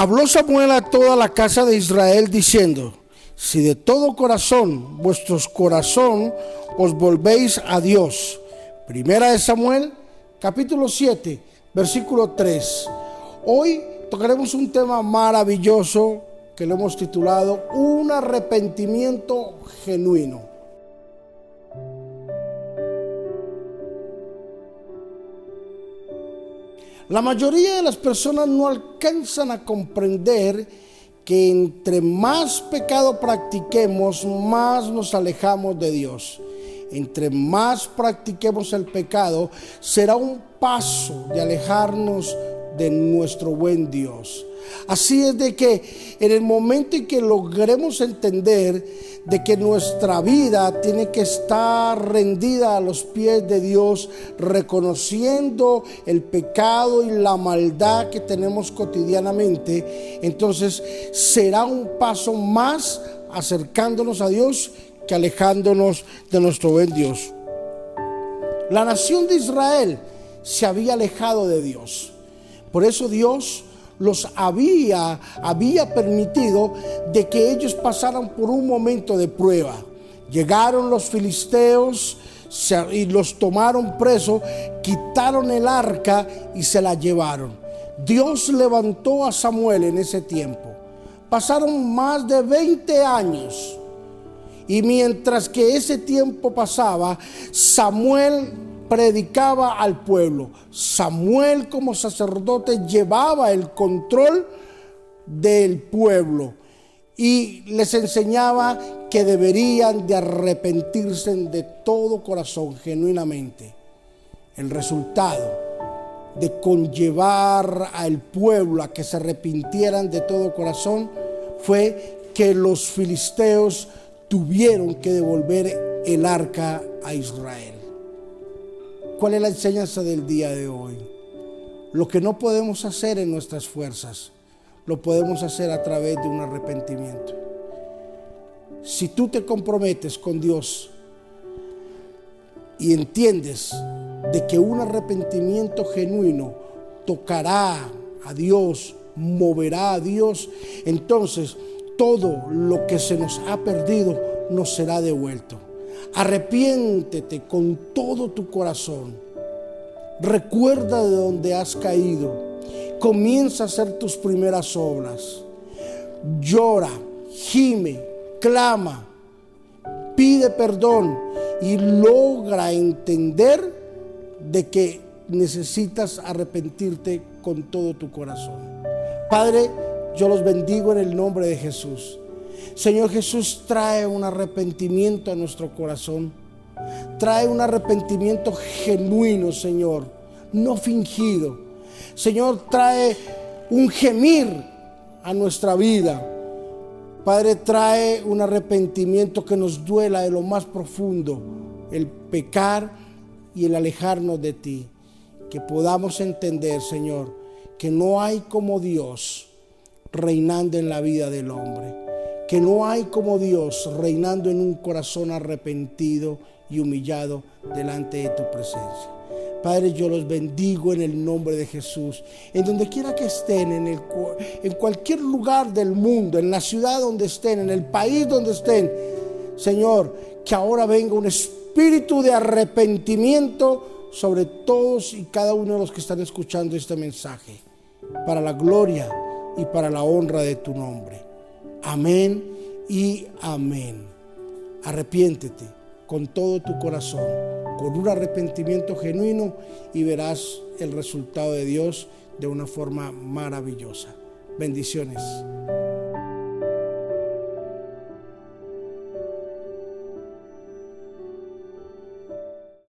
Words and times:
Habló 0.00 0.26
Samuel 0.26 0.70
a 0.70 0.80
toda 0.80 1.14
la 1.14 1.28
casa 1.28 1.66
de 1.66 1.76
Israel 1.76 2.30
diciendo, 2.30 2.94
si 3.36 3.62
de 3.62 3.74
todo 3.74 4.16
corazón, 4.16 4.96
vuestros 4.96 5.46
corazón, 5.46 6.32
os 6.78 6.94
volvéis 6.94 7.60
a 7.66 7.82
Dios. 7.82 8.40
Primera 8.86 9.32
de 9.32 9.38
Samuel, 9.38 9.92
capítulo 10.40 10.88
7, 10.88 11.38
versículo 11.74 12.30
3. 12.30 12.86
Hoy 13.44 13.82
tocaremos 14.10 14.54
un 14.54 14.72
tema 14.72 15.02
maravilloso 15.02 16.22
que 16.56 16.64
lo 16.64 16.76
hemos 16.76 16.96
titulado 16.96 17.66
Un 17.74 18.10
arrepentimiento 18.10 19.58
genuino. 19.84 20.49
La 27.10 27.20
mayoría 27.20 27.74
de 27.74 27.82
las 27.82 27.96
personas 27.96 28.46
no 28.46 28.68
alcanzan 28.68 29.50
a 29.50 29.64
comprender 29.64 30.64
que 31.24 31.50
entre 31.50 32.00
más 32.00 32.60
pecado 32.60 33.18
practiquemos, 33.18 34.24
más 34.24 34.88
nos 34.88 35.12
alejamos 35.12 35.76
de 35.76 35.90
Dios. 35.90 36.40
Entre 36.92 37.28
más 37.28 37.88
practiquemos 37.88 38.72
el 38.72 38.84
pecado, 38.84 39.50
será 39.80 40.14
un 40.14 40.40
paso 40.60 41.26
de 41.34 41.40
alejarnos 41.40 42.28
de 42.28 42.49
nuestro 42.78 43.50
buen 43.50 43.90
Dios. 43.90 44.46
Así 44.86 45.22
es 45.22 45.36
de 45.38 45.54
que 45.54 45.82
en 46.20 46.32
el 46.32 46.40
momento 46.40 46.96
en 46.96 47.06
que 47.06 47.20
logremos 47.20 48.00
entender 48.00 48.84
de 49.24 49.44
que 49.44 49.56
nuestra 49.56 50.20
vida 50.20 50.80
tiene 50.80 51.10
que 51.10 51.22
estar 51.22 52.12
rendida 52.12 52.76
a 52.76 52.80
los 52.80 53.04
pies 53.04 53.46
de 53.46 53.60
Dios, 53.60 54.08
reconociendo 54.38 55.84
el 56.06 56.22
pecado 56.22 57.02
y 57.02 57.10
la 57.10 57.36
maldad 57.36 58.10
que 58.10 58.20
tenemos 58.20 58.72
cotidianamente, 58.72 60.20
entonces 60.22 60.82
será 61.12 61.64
un 61.64 61.98
paso 61.98 62.32
más 62.32 63.00
acercándonos 63.30 64.20
a 64.20 64.28
Dios 64.28 64.70
que 65.06 65.14
alejándonos 65.14 66.04
de 66.30 66.40
nuestro 66.40 66.70
buen 66.70 66.90
Dios. 66.90 67.32
La 68.70 68.84
nación 68.84 69.26
de 69.26 69.34
Israel 69.34 69.98
se 70.42 70.64
había 70.66 70.94
alejado 70.94 71.48
de 71.48 71.60
Dios. 71.60 72.12
Por 72.72 72.84
eso 72.84 73.08
Dios 73.08 73.64
los 73.98 74.28
había, 74.34 75.20
había 75.42 75.92
permitido 75.94 76.72
de 77.12 77.28
que 77.28 77.52
ellos 77.52 77.74
pasaran 77.74 78.30
por 78.30 78.50
un 78.50 78.66
momento 78.66 79.16
de 79.16 79.28
prueba. 79.28 79.74
Llegaron 80.30 80.88
los 80.90 81.04
filisteos 81.04 82.16
y 82.90 83.04
los 83.04 83.38
tomaron 83.38 83.98
presos, 83.98 84.42
quitaron 84.82 85.50
el 85.50 85.68
arca 85.68 86.26
y 86.54 86.62
se 86.62 86.80
la 86.80 86.94
llevaron. 86.94 87.52
Dios 88.04 88.48
levantó 88.48 89.26
a 89.26 89.32
Samuel 89.32 89.84
en 89.84 89.98
ese 89.98 90.22
tiempo. 90.22 90.70
Pasaron 91.28 91.94
más 91.94 92.26
de 92.26 92.42
20 92.42 93.04
años. 93.04 93.76
Y 94.66 94.82
mientras 94.82 95.48
que 95.48 95.76
ese 95.76 95.98
tiempo 95.98 96.52
pasaba, 96.52 97.18
Samuel 97.52 98.52
predicaba 98.90 99.78
al 99.78 100.00
pueblo. 100.00 100.50
Samuel 100.72 101.68
como 101.68 101.94
sacerdote 101.94 102.86
llevaba 102.88 103.52
el 103.52 103.70
control 103.70 104.48
del 105.24 105.80
pueblo 105.80 106.54
y 107.16 107.62
les 107.66 107.94
enseñaba 107.94 108.78
que 109.08 109.24
deberían 109.24 110.08
de 110.08 110.16
arrepentirse 110.16 111.34
de 111.34 111.62
todo 111.84 112.22
corazón, 112.24 112.74
genuinamente. 112.76 113.74
El 114.56 114.70
resultado 114.70 115.56
de 116.38 116.58
conllevar 116.60 117.90
al 117.94 118.18
pueblo 118.18 118.82
a 118.82 118.92
que 118.92 119.04
se 119.04 119.18
arrepintieran 119.18 120.10
de 120.10 120.22
todo 120.22 120.52
corazón 120.52 121.10
fue 121.60 122.18
que 122.34 122.54
los 122.54 122.88
filisteos 122.88 123.88
tuvieron 124.26 124.96
que 124.96 125.12
devolver 125.12 126.02
el 126.04 126.26
arca 126.26 126.82
a 127.04 127.14
Israel. 127.14 127.79
¿Cuál 129.20 129.34
es 129.34 129.42
la 129.42 129.48
enseñanza 129.48 130.02
del 130.02 130.26
día 130.26 130.48
de 130.48 130.66
hoy? 130.66 130.96
Lo 131.92 132.08
que 132.08 132.22
no 132.22 132.38
podemos 132.38 132.86
hacer 132.86 133.18
en 133.18 133.30
nuestras 133.30 133.68
fuerzas, 133.68 134.32
lo 134.86 135.02
podemos 135.02 135.42
hacer 135.42 135.70
a 135.70 135.82
través 135.82 136.16
de 136.16 136.26
un 136.26 136.40
arrepentimiento. 136.40 137.34
Si 138.82 139.08
tú 139.08 139.28
te 139.28 139.44
comprometes 139.44 140.16
con 140.16 140.40
Dios 140.40 140.88
y 142.78 142.94
entiendes 142.94 143.74
de 144.32 144.46
que 144.46 144.58
un 144.58 144.80
arrepentimiento 144.80 145.84
genuino 145.84 146.54
tocará 147.04 147.90
a 148.24 148.32
Dios, 148.32 148.94
moverá 149.16 149.92
a 149.92 150.00
Dios, 150.00 150.48
entonces 150.86 151.58
todo 151.98 152.46
lo 152.50 152.86
que 152.86 152.98
se 152.98 153.18
nos 153.18 153.38
ha 153.50 153.58
perdido 153.58 154.18
nos 154.48 154.74
será 154.74 155.02
devuelto. 155.02 155.69
Arrepiéntete 156.14 157.42
con 157.48 157.78
todo 157.94 158.30
tu 158.30 158.50
corazón. 158.50 159.14
Recuerda 160.20 161.02
de 161.02 161.16
donde 161.16 161.54
has 161.54 161.76
caído. 161.76 162.50
Comienza 162.98 163.64
a 163.64 163.66
hacer 163.66 163.98
tus 163.98 164.16
primeras 164.16 164.76
obras. 164.76 165.42
Llora, 166.40 166.90
gime, 167.30 168.00
clama, 168.40 169.06
pide 170.14 170.50
perdón 170.50 171.18
y 171.62 171.78
logra 171.78 172.72
entender 172.72 173.72
de 174.38 174.68
que 174.68 175.00
necesitas 175.28 176.18
arrepentirte 176.18 177.22
con 177.40 177.62
todo 177.64 177.94
tu 177.94 178.10
corazón. 178.10 178.60
Padre, 179.30 179.70
yo 180.16 180.28
los 180.28 180.44
bendigo 180.44 180.92
en 180.92 180.98
el 180.98 181.16
nombre 181.16 181.46
de 181.46 181.56
Jesús. 181.56 182.18
Señor 182.74 183.10
Jesús 183.10 183.64
trae 183.66 184.06
un 184.06 184.24
arrepentimiento 184.24 185.30
a 185.30 185.34
nuestro 185.34 185.74
corazón. 185.74 186.32
Trae 187.18 187.46
un 187.46 187.60
arrepentimiento 187.60 188.52
genuino, 188.52 189.52
Señor, 189.52 190.06
no 190.52 190.76
fingido. 190.76 191.58
Señor, 192.14 192.62
trae 192.70 193.16
un 193.68 193.88
gemir 193.90 194.48
a 195.22 195.34
nuestra 195.34 195.74
vida. 195.74 196.26
Padre, 197.24 197.56
trae 197.56 198.22
un 198.24 198.40
arrepentimiento 198.40 199.44
que 199.44 199.56
nos 199.56 199.84
duela 199.84 200.22
de 200.22 200.30
lo 200.30 200.40
más 200.40 200.64
profundo, 200.64 201.38
el 201.92 202.06
pecar 202.06 202.90
y 203.54 203.66
el 203.66 203.74
alejarnos 203.74 204.40
de 204.40 204.54
ti. 204.54 204.86
Que 205.50 205.60
podamos 205.60 206.20
entender, 206.20 206.80
Señor, 206.80 207.34
que 207.76 207.90
no 207.90 208.22
hay 208.22 208.40
como 208.40 208.80
Dios 208.80 209.48
reinando 210.12 210.78
en 210.78 210.88
la 210.88 211.02
vida 211.02 211.28
del 211.28 211.50
hombre 211.50 211.99
que 212.50 212.60
no 212.60 212.84
hay 212.84 213.04
como 213.04 213.38
Dios 213.38 213.88
reinando 213.96 214.50
en 214.50 214.60
un 214.60 214.74
corazón 214.74 215.30
arrepentido 215.30 216.36
y 216.68 216.80
humillado 216.80 217.44
delante 217.76 218.24
de 218.24 218.30
tu 218.30 218.42
presencia. 218.50 219.08
Padre, 219.62 219.92
yo 219.92 220.08
los 220.08 220.26
bendigo 220.26 220.92
en 220.92 221.02
el 221.02 221.24
nombre 221.24 221.54
de 221.54 221.64
Jesús. 221.64 222.24
En 222.52 222.64
donde 222.64 222.88
quiera 222.88 223.14
que 223.14 223.26
estén, 223.26 223.70
en, 223.70 223.86
en 223.86 224.72
cualquier 224.72 225.20
lugar 225.20 225.72
del 225.72 225.92
mundo, 225.92 226.40
en 226.40 226.50
la 226.50 226.60
ciudad 226.60 226.98
donde 226.98 227.26
estén, 227.26 227.60
en 227.60 227.70
el 227.70 227.84
país 227.84 228.26
donde 228.26 228.50
estén, 228.50 228.90
Señor, 229.54 230.12
que 230.44 230.56
ahora 230.56 230.86
venga 230.86 231.14
un 231.14 231.26
espíritu 231.26 232.20
de 232.20 232.32
arrepentimiento 232.32 234.08
sobre 234.10 234.44
todos 234.44 235.14
y 235.14 235.26
cada 235.26 235.54
uno 235.54 235.74
de 235.74 235.78
los 235.78 235.92
que 235.92 236.00
están 236.00 236.20
escuchando 236.20 236.74
este 236.74 236.96
mensaje, 236.96 237.60
para 238.26 238.40
la 238.40 238.54
gloria 238.54 239.08
y 239.56 239.64
para 239.66 239.88
la 239.88 240.02
honra 240.02 240.42
de 240.42 240.56
tu 240.56 240.74
nombre. 240.74 241.29
Amén 241.82 242.44
y 242.88 243.26
amén. 243.40 244.04
Arrepiéntete 244.84 245.64
con 246.06 246.26
todo 246.26 246.60
tu 246.60 246.78
corazón, 246.78 247.26
con 247.78 247.96
un 247.96 248.08
arrepentimiento 248.08 248.96
genuino 248.96 249.56
y 249.94 250.04
verás 250.04 250.60
el 250.78 250.92
resultado 250.92 251.52
de 251.52 251.64
Dios 251.64 252.08
de 252.38 252.46
una 252.46 252.66
forma 252.66 253.12
maravillosa. 253.12 254.14
Bendiciones. 254.58 255.22